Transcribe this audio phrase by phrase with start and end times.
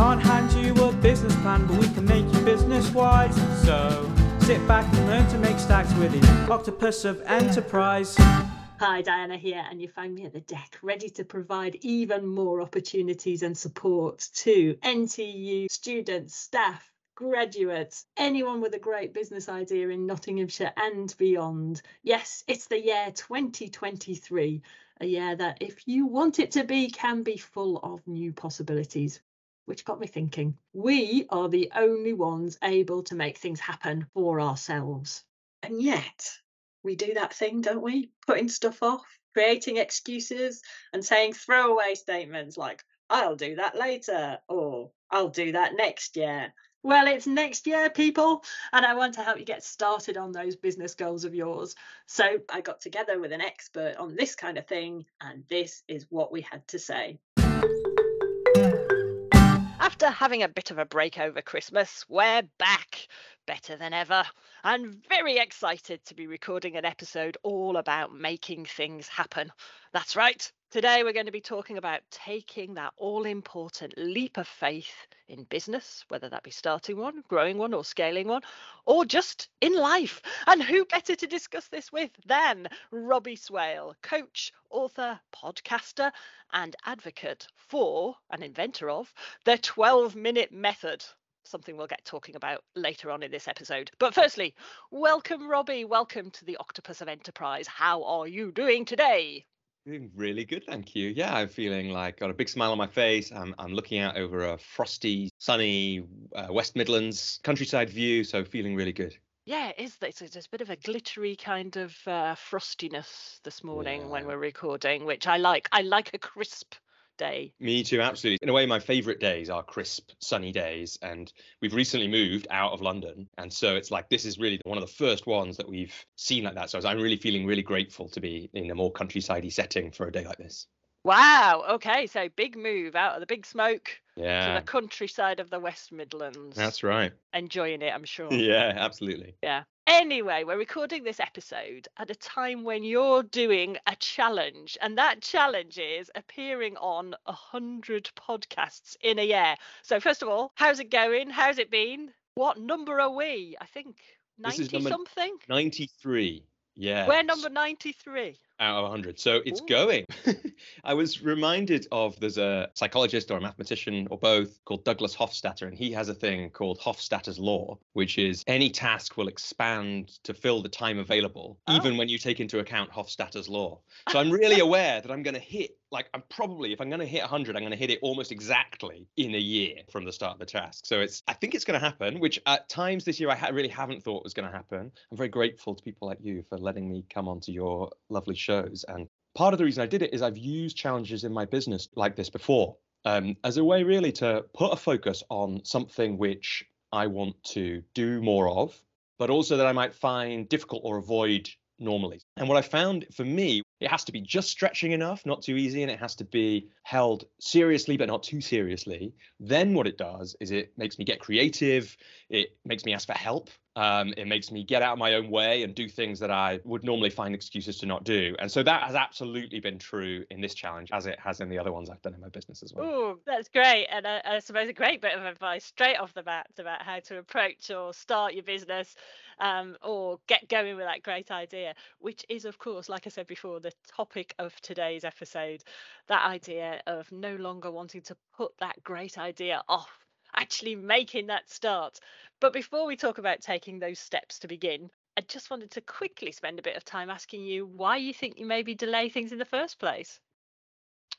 [0.00, 3.36] can't hand you a business plan, but we can make you business wise.
[3.66, 4.10] So
[4.40, 8.16] sit back and learn to make stacks with the octopus of enterprise.
[8.78, 12.62] Hi, Diana here, and you find me at the deck, ready to provide even more
[12.62, 20.06] opportunities and support to NTU students, staff, graduates, anyone with a great business idea in
[20.06, 21.82] Nottinghamshire and beyond.
[22.02, 24.62] Yes, it's the year 2023,
[25.02, 29.20] a year that, if you want it to be, can be full of new possibilities.
[29.70, 34.40] Which got me thinking, we are the only ones able to make things happen for
[34.40, 35.22] ourselves.
[35.62, 36.28] And yet,
[36.82, 38.10] we do that thing, don't we?
[38.26, 40.60] Putting stuff off, creating excuses,
[40.92, 46.52] and saying throwaway statements like, I'll do that later, or I'll do that next year.
[46.82, 50.56] Well, it's next year, people, and I want to help you get started on those
[50.56, 51.76] business goals of yours.
[52.08, 56.06] So I got together with an expert on this kind of thing, and this is
[56.10, 57.20] what we had to say.
[60.02, 63.06] After having a bit of a break over Christmas, we're back
[63.50, 64.22] better than ever.
[64.62, 69.50] I'm very excited to be recording an episode all about making things happen.
[69.92, 70.52] That's right.
[70.70, 74.94] Today, we're going to be talking about taking that all important leap of faith
[75.26, 78.42] in business, whether that be starting one, growing one, or scaling one,
[78.86, 80.22] or just in life.
[80.46, 86.12] And who better to discuss this with than Robbie Swale, coach, author, podcaster,
[86.52, 89.12] and advocate for and inventor of
[89.44, 91.04] the 12 minute method
[91.50, 93.90] something we'll get talking about later on in this episode.
[93.98, 94.54] But firstly,
[94.90, 95.84] welcome, Robbie.
[95.84, 97.66] Welcome to the Octopus of Enterprise.
[97.66, 99.44] How are you doing today?
[99.84, 101.08] Doing really good, thank you.
[101.08, 103.32] Yeah, I'm feeling like got a big smile on my face.
[103.32, 108.76] I'm I'm looking out over a frosty, sunny uh, West Midlands countryside view, so feeling
[108.76, 109.16] really good.
[109.46, 109.96] Yeah, it is.
[110.02, 114.06] It's, it's a bit of a glittery kind of uh, frostiness this morning yeah.
[114.06, 115.68] when we're recording, which I like.
[115.72, 116.74] I like a crisp
[117.20, 117.52] day.
[117.60, 118.38] Me too, absolutely.
[118.42, 120.98] In a way, my favorite days are crisp, sunny days.
[121.02, 123.28] And we've recently moved out of London.
[123.38, 126.44] And so it's like this is really one of the first ones that we've seen
[126.44, 126.70] like that.
[126.70, 130.12] So I'm really feeling really grateful to be in a more countrysidey setting for a
[130.12, 130.66] day like this.
[131.04, 131.64] Wow.
[131.70, 132.06] Okay.
[132.06, 134.48] So big move out of the big smoke yeah.
[134.54, 136.56] to the countryside of the West Midlands.
[136.56, 137.12] That's right.
[137.32, 138.32] Enjoying it, I'm sure.
[138.32, 139.34] Yeah, absolutely.
[139.42, 139.64] Yeah.
[139.86, 145.20] Anyway, we're recording this episode at a time when you're doing a challenge, and that
[145.20, 149.56] challenge is appearing on a hundred podcasts in a year.
[149.82, 151.28] So, first of all, how's it going?
[151.28, 152.12] How's it been?
[152.34, 153.56] What number are we?
[153.60, 153.96] I think
[154.38, 155.36] ninety something.
[155.48, 156.44] Ninety-three.
[156.76, 157.06] Yeah.
[157.06, 159.66] We're number ninety-three out of 100 so it's Ooh.
[159.66, 160.06] going
[160.84, 165.62] i was reminded of there's a psychologist or a mathematician or both called douglas hofstadter
[165.62, 170.34] and he has a thing called hofstadter's law which is any task will expand to
[170.34, 171.76] fill the time available oh.
[171.76, 175.34] even when you take into account hofstadter's law so i'm really aware that i'm going
[175.34, 177.90] to hit like i'm probably if i'm going to hit 100 i'm going to hit
[177.90, 181.32] it almost exactly in a year from the start of the task so it's i
[181.32, 184.22] think it's going to happen which at times this year i ha- really haven't thought
[184.24, 187.28] was going to happen i'm very grateful to people like you for letting me come
[187.28, 188.84] onto your lovely shows.
[188.88, 191.88] And part of the reason I did it is I've used challenges in my business
[191.94, 196.64] like this before um, as a way really to put a focus on something which
[196.92, 198.76] I want to do more of,
[199.18, 201.48] but also that I might find difficult or avoid
[201.80, 202.20] normally.
[202.36, 205.56] And what I found for me, it has to be just stretching enough, not too
[205.56, 209.14] easy, and it has to be held seriously, but not too seriously.
[209.38, 211.96] Then what it does is it makes me get creative.
[212.28, 213.50] It makes me ask for help.
[213.76, 216.58] Um, it makes me get out of my own way and do things that I
[216.64, 218.34] would normally find excuses to not do.
[218.38, 221.58] And so that has absolutely been true in this challenge, as it has in the
[221.58, 222.86] other ones I've done in my business as well.
[222.86, 223.86] Oh, that's great.
[223.90, 226.98] And I, I suppose a great bit of advice straight off the bat about how
[226.98, 228.96] to approach or start your business
[229.40, 233.26] um, or get going with that great idea, which is, of course, like I said
[233.26, 235.64] before, the topic of today's episode
[236.08, 239.90] that idea of no longer wanting to put that great idea off,
[240.36, 241.98] actually making that start.
[242.40, 246.32] But before we talk about taking those steps to begin, I just wanted to quickly
[246.32, 249.38] spend a bit of time asking you why you think you maybe delay things in
[249.38, 250.20] the first place.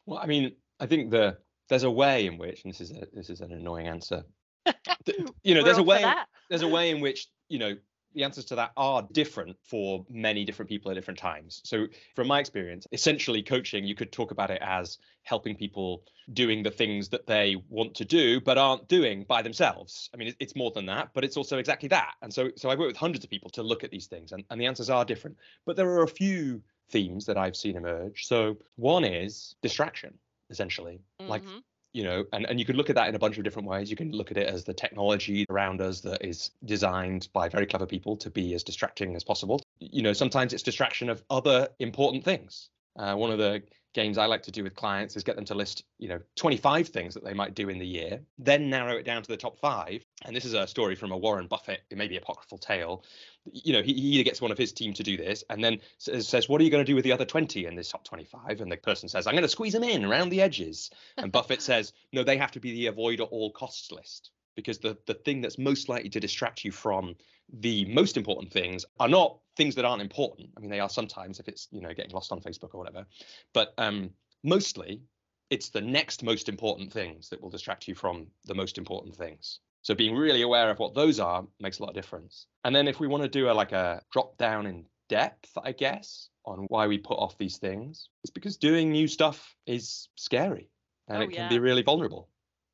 [0.05, 1.37] Well, I mean, I think the
[1.69, 4.23] there's a way in which, and this is a, this is an annoying answer.
[5.43, 6.03] you know, there's a way
[6.49, 7.75] there's a way in which you know
[8.13, 11.61] the answers to that are different for many different people at different times.
[11.63, 16.03] So, from my experience, essentially coaching, you could talk about it as helping people
[16.33, 20.09] doing the things that they want to do but aren't doing by themselves.
[20.13, 22.13] I mean, it's more than that, but it's also exactly that.
[22.21, 24.43] And so, so I work with hundreds of people to look at these things, and,
[24.49, 25.37] and the answers are different.
[25.65, 28.25] But there are a few themes that I've seen emerge.
[28.25, 30.17] So, one is distraction,
[30.49, 31.01] essentially.
[31.19, 31.29] Mm-hmm.
[31.29, 31.43] Like
[31.93, 33.89] you know and, and you can look at that in a bunch of different ways.
[33.89, 37.65] You can look at it as the technology around us that is designed by very
[37.65, 39.61] clever people to be as distracting as possible.
[39.79, 44.25] You know sometimes it's distraction of other important things Uh, one of the games I
[44.25, 47.23] like to do with clients is get them to list, you know, 25 things that
[47.23, 50.05] they might do in the year, then narrow it down to the top five.
[50.23, 53.03] And this is a story from a Warren Buffett, it may be apocryphal tale.
[53.51, 55.79] You know, he, he either gets one of his team to do this and then
[55.97, 58.03] says, says, What are you going to do with the other 20 in this top
[58.05, 58.61] 25?
[58.61, 60.89] And the person says, I'm going to squeeze them in around the edges.
[61.17, 64.79] And Buffett says, No, they have to be the avoid at all costs list because
[64.79, 67.15] the, the thing that's most likely to distract you from
[67.59, 70.49] the most important things are not things that aren't important.
[70.55, 73.05] I mean, they are sometimes if it's you know getting lost on Facebook or whatever,
[73.53, 74.11] but um,
[74.43, 75.01] mostly
[75.49, 79.59] it's the next most important things that will distract you from the most important things.
[79.81, 82.47] So being really aware of what those are makes a lot of difference.
[82.63, 85.73] And then if we want to do a like a drop down in depth, I
[85.73, 90.69] guess, on why we put off these things, it's because doing new stuff is scary
[91.07, 91.49] and Oh, it can yeah.
[91.49, 92.29] be really vulnerable.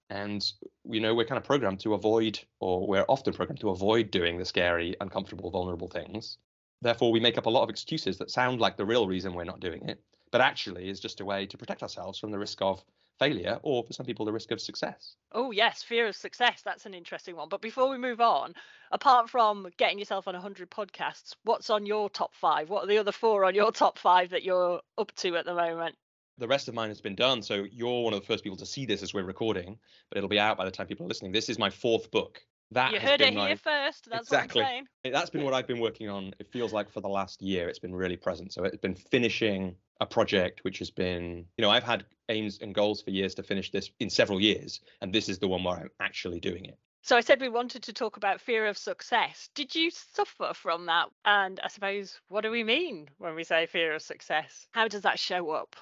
[0.10, 0.50] And
[0.90, 4.38] you know, we're kind of programmed to avoid, or we're often programmed to avoid doing
[4.38, 6.38] the scary, uncomfortable, vulnerable things.
[6.82, 9.44] Therefore, we make up a lot of excuses that sound like the real reason we're
[9.44, 10.02] not doing it,
[10.32, 12.84] but actually is just a way to protect ourselves from the risk of
[13.20, 15.16] failure, or for some people, the risk of success.
[15.32, 16.62] Oh, yes, fear of success.
[16.64, 17.50] That's an interesting one.
[17.50, 18.54] But before we move on,
[18.92, 22.70] apart from getting yourself on 100 podcasts, what's on your top five?
[22.70, 25.56] What are the other four on your top five that you're up to at the
[25.56, 25.96] moment?
[26.40, 28.66] The rest of mine has been done, so you're one of the first people to
[28.66, 29.80] see this as we're recording,
[30.10, 31.32] but it'll be out by the time people are listening.
[31.32, 32.42] This is my fourth book.
[32.72, 34.10] That you heard it my- here first.
[34.10, 34.62] That's Exactly.
[34.62, 35.14] what I'm saying.
[35.14, 36.34] that's been what I've been working on.
[36.38, 38.54] It feels like for the last year, it's been really present.
[38.54, 42.76] So it's been finishing a project which has been, you know, I've had aims and
[42.76, 45.78] goals for years to finish this in several years, and this is the one where
[45.78, 46.78] I'm actually doing it.
[47.02, 49.50] So I said we wanted to talk about fear of success.
[49.56, 51.08] Did you suffer from that?
[51.24, 54.68] And I suppose, what do we mean when we say fear of success?
[54.72, 55.78] How does that show up?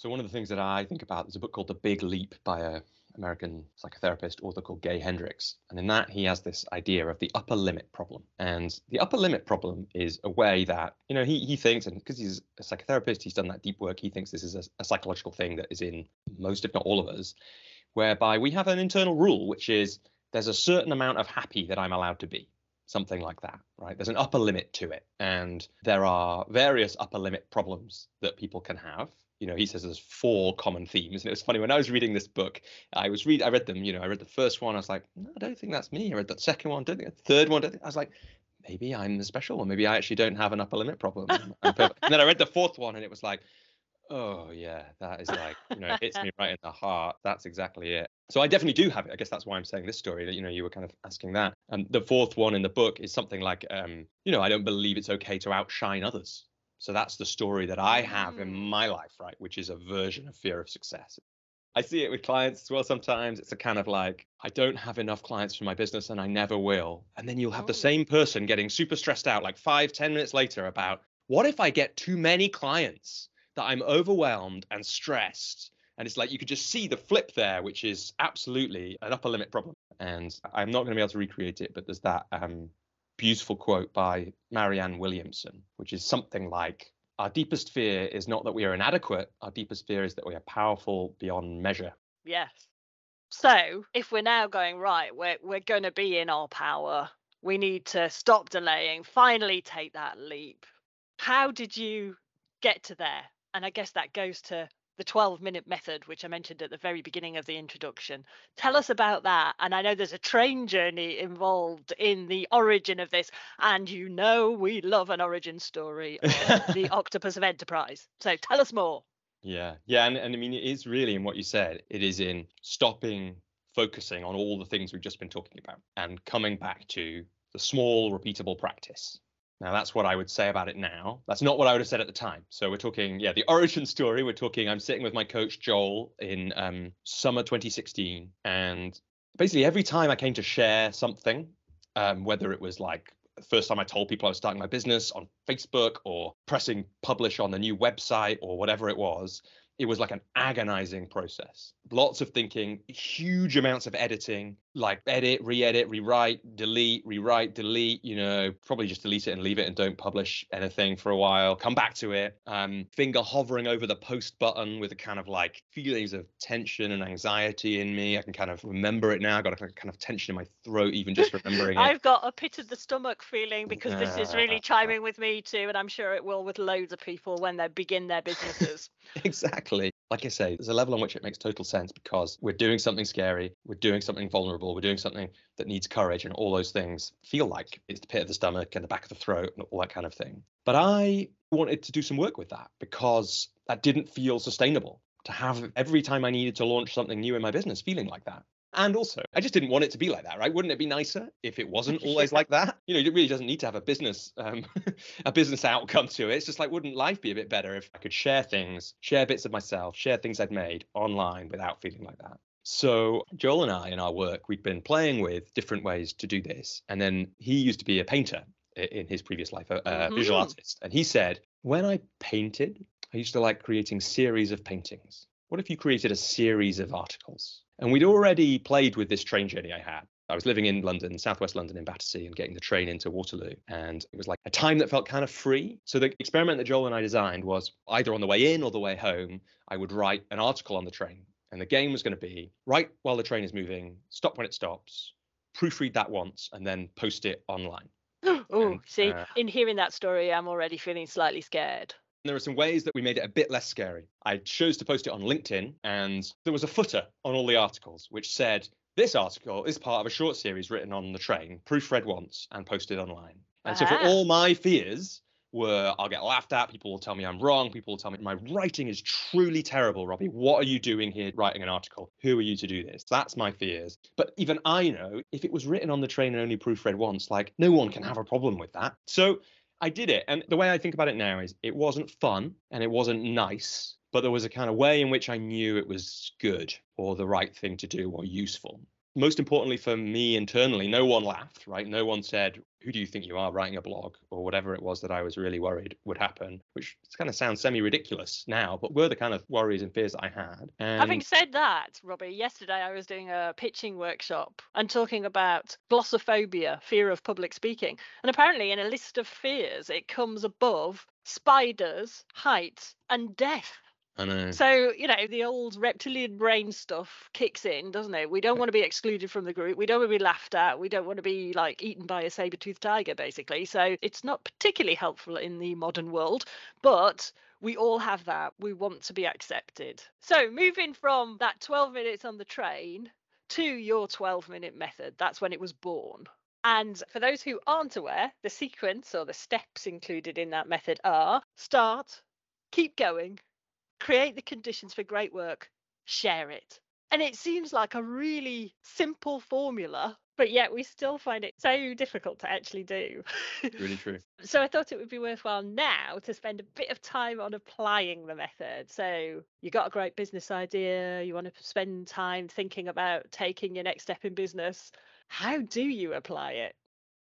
[0.00, 2.02] So one of the things that I think about there's a book called The Big
[2.02, 2.80] Leap by a
[3.16, 7.30] American psychotherapist author called Gay Hendricks, and in that he has this idea of the
[7.34, 8.22] upper limit problem.
[8.38, 11.98] And the upper limit problem is a way that you know he he thinks, and
[11.98, 14.00] because he's a psychotherapist, he's done that deep work.
[14.00, 16.08] He thinks this is a, a psychological thing that is in
[16.38, 17.34] most, if not all of us,
[17.92, 19.98] whereby we have an internal rule, which is
[20.32, 22.48] there's a certain amount of happy that I'm allowed to be
[22.86, 23.98] something like that, right?
[23.98, 25.04] There's an upper limit to it.
[25.18, 29.10] And there are various upper limit problems that people can have.
[29.40, 31.22] You know, he says there's four common themes.
[31.22, 32.60] And it was funny when I was reading this book,
[32.92, 34.88] I was read I read them, you know, I read the first one, I was
[34.88, 36.12] like, no, I don't think that's me.
[36.12, 38.12] I read the second one, don't think the third one, don't think I was like,
[38.68, 39.68] maybe I'm the special one.
[39.68, 41.26] Maybe I actually don't have an upper limit problem.
[41.62, 43.40] And then I read the fourth one and it was like,
[44.10, 47.16] oh yeah, that is like, you know, it hits me right in the heart.
[47.24, 48.08] That's exactly it.
[48.30, 49.12] So I definitely do have it.
[49.12, 50.26] I guess that's why I'm saying this story.
[50.26, 51.54] That you know, you were kind of asking that.
[51.70, 54.64] And the fourth one in the book is something like, um, you know, I don't
[54.64, 56.44] believe it's okay to outshine others.
[56.80, 58.58] So that's the story that I have in Mm.
[58.70, 59.40] my life, right?
[59.40, 61.20] Which is a version of fear of success.
[61.74, 63.38] I see it with clients as well sometimes.
[63.38, 66.26] It's a kind of like, I don't have enough clients for my business and I
[66.26, 67.06] never will.
[67.16, 67.74] And then you'll have the Oh.
[67.74, 71.70] same person getting super stressed out like five, ten minutes later about what if I
[71.70, 75.70] get too many clients that I'm overwhelmed and stressed?
[75.98, 79.28] And it's like you could just see the flip there, which is absolutely an upper
[79.28, 79.74] limit problem.
[80.00, 82.70] And I'm not going to be able to recreate it, but there's that um,
[83.20, 88.52] beautiful quote by Marianne Williamson, which is something like, Our deepest fear is not that
[88.52, 91.92] we are inadequate, our deepest fear is that we are powerful beyond measure.
[92.24, 92.50] Yes.
[93.28, 97.10] So if we're now going right, we're we're going to be in our power.
[97.42, 99.04] We need to stop delaying.
[99.04, 100.64] Finally, take that leap.
[101.18, 102.16] How did you
[102.62, 103.22] get to there?
[103.54, 104.68] And I guess that goes to
[105.00, 108.22] the 12 minute method, which I mentioned at the very beginning of the introduction.
[108.58, 109.54] Tell us about that.
[109.58, 113.30] And I know there's a train journey involved in the origin of this.
[113.60, 118.06] And you know, we love an origin story of the Octopus of Enterprise.
[118.20, 119.02] So tell us more.
[119.40, 121.82] Yeah, yeah, and, and I mean, it is really in what you said.
[121.88, 123.36] It is in stopping
[123.74, 127.58] focusing on all the things we've just been talking about and coming back to the
[127.58, 129.18] small, repeatable practice.
[129.60, 131.20] Now, that's what I would say about it now.
[131.28, 132.44] That's not what I would have said at the time.
[132.48, 134.22] So we're talking, yeah, the origin story.
[134.22, 134.68] We're talking.
[134.68, 138.98] I'm sitting with my coach Joel in um, summer 2016, and
[139.36, 141.48] basically every time I came to share something,
[141.96, 143.12] um, whether it was like
[143.48, 147.40] first time I told people I was starting my business on Facebook or pressing publish
[147.40, 149.42] on the new website or whatever it was,
[149.78, 151.72] it was like an agonizing process.
[151.90, 158.16] Lots of thinking, huge amounts of editing, like edit, re-edit, rewrite, delete, rewrite, delete, you
[158.16, 161.56] know, probably just delete it and leave it and don't publish anything for a while,
[161.56, 165.28] come back to it, um, finger hovering over the post button with a kind of
[165.28, 168.16] like feelings of tension and anxiety in me.
[168.16, 169.38] I can kind of remember it now.
[169.38, 171.80] I got a kind of tension in my throat, even just remembering it.
[171.80, 175.42] I've got a pit of the stomach feeling because this is really chiming with me
[175.42, 178.90] too, and I'm sure it will with loads of people when they begin their businesses.
[179.24, 182.52] exactly like I say, there's a level on which it makes total sense because we're
[182.52, 186.52] doing something scary, we're doing something vulnerable, we're doing something that needs courage, and all
[186.52, 189.14] those things feel like it's the pit of the stomach and the back of the
[189.14, 190.42] throat and all that kind of thing.
[190.64, 195.32] But I wanted to do some work with that because that didn't feel sustainable to
[195.32, 198.42] have every time I needed to launch something new in my business feeling like that.
[198.72, 200.52] And also, I just didn't want it to be like that, right?
[200.52, 202.78] Wouldn't it be nicer if it wasn't always like that?
[202.86, 204.64] You know, it really doesn't need to have a business, um,
[205.26, 206.36] a business outcome to it.
[206.36, 209.26] It's just like, wouldn't life be a bit better if I could share things, share
[209.26, 212.38] bits of myself, share things I'd made online without feeling like that?
[212.62, 216.40] So Joel and I, in our work, we'd been playing with different ways to do
[216.40, 216.82] this.
[216.88, 218.44] And then he used to be a painter
[218.76, 220.14] in his previous life, a, a mm-hmm.
[220.14, 224.64] visual artist, and he said, when I painted, I used to like creating series of
[224.64, 225.26] paintings.
[225.50, 227.62] What if you created a series of articles?
[227.80, 230.02] And we'd already played with this train journey I had.
[230.28, 233.56] I was living in London, southwest London in Battersea, and getting the train into Waterloo.
[233.66, 235.80] And it was like a time that felt kind of free.
[235.86, 238.70] So the experiment that Joel and I designed was either on the way in or
[238.70, 241.24] the way home, I would write an article on the train.
[241.50, 244.46] And the game was going to be write while the train is moving, stop when
[244.46, 245.14] it stops,
[245.58, 247.88] proofread that once, and then post it online.
[248.24, 251.92] oh, see, uh, in hearing that story, I'm already feeling slightly scared.
[252.24, 254.08] There are some ways that we made it a bit less scary.
[254.24, 257.56] I chose to post it on LinkedIn, and there was a footer on all the
[257.56, 261.60] articles which said, This article is part of a short series written on the train,
[261.64, 263.40] proofread once, and posted online.
[263.64, 264.06] And so, for ah.
[264.06, 265.22] all my fears,
[265.52, 268.18] were I'll get laughed at, people will tell me I'm wrong, people will tell me
[268.20, 270.28] my writing is truly terrible, Robbie.
[270.28, 272.10] What are you doing here writing an article?
[272.22, 273.04] Who are you to do this?
[273.10, 273.98] That's my fears.
[274.16, 277.30] But even I know if it was written on the train and only proofread once,
[277.30, 278.94] like no one can have a problem with that.
[279.06, 279.40] So
[279.80, 280.24] I did it.
[280.28, 283.22] And the way I think about it now is it wasn't fun and it wasn't
[283.22, 286.74] nice, but there was a kind of way in which I knew it was good
[286.96, 288.80] or the right thing to do or useful
[289.16, 291.86] most importantly for me internally, no one laughed, right?
[291.86, 294.82] No one said, Who do you think you are writing a blog or whatever it
[294.82, 298.78] was that I was really worried would happen, which kind of sounds semi ridiculous now,
[298.80, 300.70] but were the kind of worries and fears that I had.
[300.78, 301.00] And...
[301.00, 306.80] Having said that, Robbie, yesterday I was doing a pitching workshop and talking about glossophobia,
[306.82, 307.98] fear of public speaking.
[308.22, 313.78] And apparently, in a list of fears, it comes above spiders, heights, and death.
[314.20, 314.50] I know.
[314.50, 318.30] So, you know, the old reptilian brain stuff kicks in, doesn't it?
[318.30, 319.78] We don't want to be excluded from the group.
[319.78, 320.78] We don't want to be laughed at.
[320.78, 323.64] We don't want to be like eaten by a saber toothed tiger, basically.
[323.64, 326.44] So it's not particularly helpful in the modern world,
[326.82, 328.52] but we all have that.
[328.58, 330.02] We want to be accepted.
[330.20, 333.10] So moving from that 12 minutes on the train
[333.50, 336.26] to your 12 minute method, that's when it was born.
[336.62, 341.00] And for those who aren't aware, the sequence or the steps included in that method
[341.04, 342.20] are start,
[342.70, 343.38] keep going,
[344.00, 345.70] create the conditions for great work,
[346.04, 346.80] share it.
[347.12, 351.92] And it seems like a really simple formula, but yet we still find it so
[351.94, 353.22] difficult to actually do.
[353.78, 354.18] really true.
[354.42, 357.52] so I thought it would be worthwhile now to spend a bit of time on
[357.54, 358.90] applying the method.
[358.90, 363.74] So you got a great business idea, you want to spend time thinking about taking
[363.74, 364.92] your next step in business.
[365.26, 366.76] How do you apply it?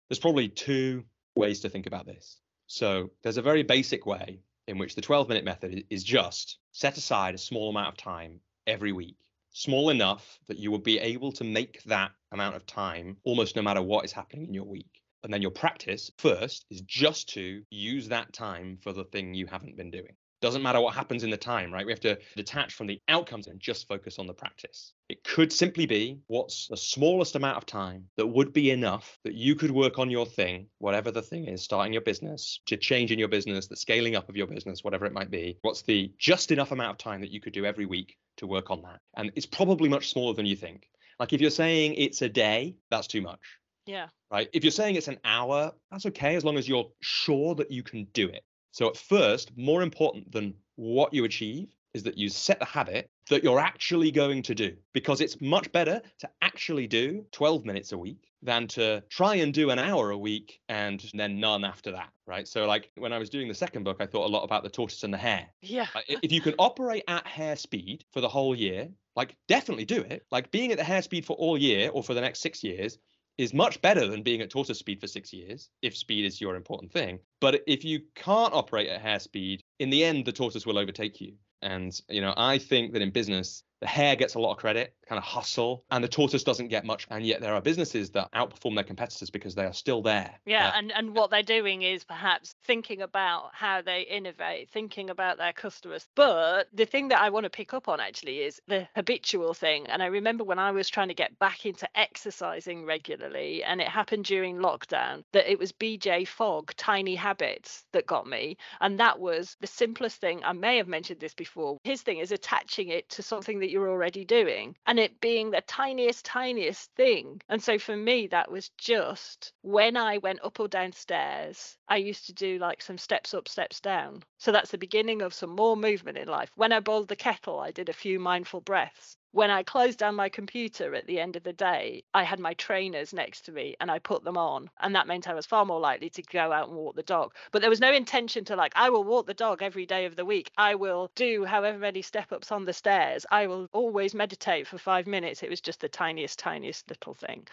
[0.09, 1.05] There's probably two
[1.35, 2.39] ways to think about this.
[2.69, 6.97] So there's a very basic way in which the 12 minute method is just set
[6.97, 9.19] aside a small amount of time every week,
[9.51, 13.63] small enough that you will be able to make that amount of time almost no
[13.63, 15.03] matter what is happening in your week.
[15.23, 19.47] And then your practice first is just to use that time for the thing you
[19.47, 20.17] haven't been doing.
[20.45, 21.87] Doesn't matter what happens in the time, right?
[21.87, 24.93] We have to detach from the outcomes and just focus on the practice.
[25.09, 29.33] It could simply be what's the smallest amount of time that would be enough that
[29.33, 33.11] you could work on your thing, whatever the thing is, starting your business, to change
[33.11, 35.57] in your business, the scaling up of your business, whatever it might be.
[35.63, 38.71] What's the just enough amount of time that you could do every week to work
[38.71, 39.01] on that?
[39.17, 40.91] And it's probably much smaller than you think.
[41.19, 43.41] Like if you're saying it's a day, that's too much.
[43.87, 44.09] Yeah.
[44.31, 44.51] Right.
[44.53, 47.83] If you're saying it's an hour, that's okay as long as you're sure that you
[47.83, 48.45] can do it.
[48.75, 53.09] So, at first, more important than what you achieve is that you set the habit
[53.31, 57.93] that you're actually going to do because it's much better to actually do 12 minutes
[57.93, 61.93] a week than to try and do an hour a week and then none after
[61.93, 62.49] that right?
[62.49, 64.71] So like when i was doing the second book i thought a lot about the
[64.71, 65.47] tortoise and the hare.
[65.63, 65.87] Yeah.
[65.95, 70.01] Uh, if you can operate at hare speed for the whole year like definitely do
[70.01, 70.25] it.
[70.31, 72.99] Like being at the hare speed for all year or for the next 6 years
[73.39, 76.57] is much better than being at tortoise speed for six years, if speed is your
[76.57, 77.19] important thing.
[77.41, 81.21] But if you can't operate at hare speed, in the end, the tortoise will overtake
[81.21, 81.35] you.
[81.63, 84.95] And, you know, I think that in business, The hare gets a lot of credit,
[85.09, 87.07] kind of hustle, and the tortoise doesn't get much.
[87.11, 90.35] And yet there are businesses that outperform their competitors because they are still there.
[90.47, 95.11] Yeah, Uh, and, and what they're doing is perhaps thinking about how they innovate, thinking
[95.11, 96.07] about their customers.
[96.15, 99.87] But the thing that I want to pick up on actually is the habitual thing.
[99.89, 103.89] And I remember when I was trying to get back into exercising regularly, and it
[103.89, 108.57] happened during lockdown, that it was BJ Fogg, Tiny Habits, that got me.
[108.81, 110.43] And that was the simplest thing.
[110.45, 111.79] I may have mentioned this before.
[111.85, 115.63] His thing is attaching it to something that you're already doing and it being the
[115.63, 117.41] tiniest, tiniest thing.
[117.49, 122.27] And so for me, that was just when I went up or downstairs, I used
[122.27, 124.23] to do like some steps up, steps down.
[124.37, 126.51] So that's the beginning of some more movement in life.
[126.57, 130.15] When I boiled the kettle, I did a few mindful breaths when I closed down
[130.15, 133.75] my computer at the end of the day, I had my trainers next to me
[133.81, 134.71] and I put them on.
[134.79, 137.35] And that meant I was far more likely to go out and walk the dog.
[137.51, 140.15] But there was no intention to, like, I will walk the dog every day of
[140.15, 140.53] the week.
[140.57, 143.27] I will do however many step ups on the stairs.
[143.29, 145.43] I will always meditate for five minutes.
[145.43, 147.49] It was just the tiniest, tiniest little thing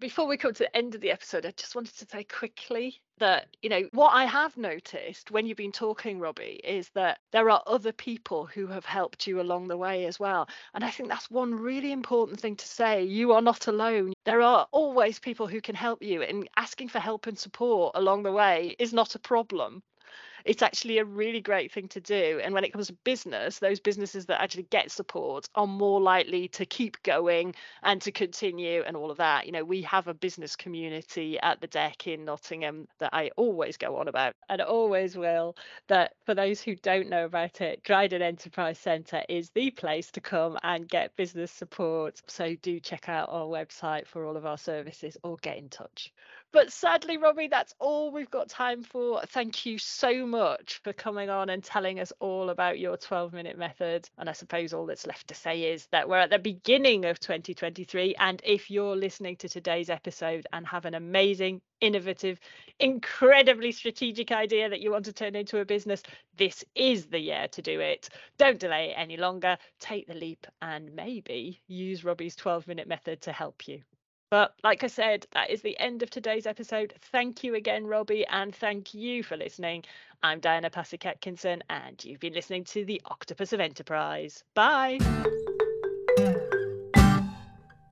[0.00, 3.00] before we come to the end of the episode, I just wanted to say quickly
[3.18, 7.50] that, you know, what I have noticed when you've been talking, Robbie, is that there
[7.50, 10.48] are other people who have helped you along the way as well.
[10.74, 13.02] And I think that's one really important thing to say.
[13.04, 14.12] You are not alone.
[14.24, 18.22] There are always people who can help you, and asking for help and support along
[18.22, 19.82] the way is not a problem
[20.44, 22.40] it's actually a really great thing to do.
[22.42, 26.48] And when it comes to business, those businesses that actually get support are more likely
[26.48, 29.46] to keep going and to continue and all of that.
[29.46, 33.76] You know, we have a business community at the deck in Nottingham that I always
[33.76, 35.56] go on about and always will.
[35.88, 40.20] That for those who don't know about it, Dryden Enterprise Centre is the place to
[40.20, 42.20] come and get business support.
[42.26, 46.12] So do check out our website for all of our services or get in touch.
[46.50, 49.20] But sadly, Robbie, that's all we've got time for.
[49.26, 53.58] Thank you so much for coming on and telling us all about your 12 minute
[53.58, 54.08] method.
[54.16, 57.20] And I suppose all that's left to say is that we're at the beginning of
[57.20, 58.14] 2023.
[58.18, 62.40] And if you're listening to today's episode and have an amazing, innovative,
[62.80, 66.02] incredibly strategic idea that you want to turn into a business,
[66.38, 68.08] this is the year to do it.
[68.38, 69.58] Don't delay it any longer.
[69.80, 73.82] Take the leap and maybe use Robbie's 12 minute method to help you.
[74.30, 76.92] But like I said, that is the end of today's episode.
[77.00, 79.84] Thank you again, Robbie, and thank you for listening.
[80.22, 84.44] I'm Diana Pasek Atkinson, and you've been listening to the Octopus of Enterprise.
[84.54, 84.98] Bye.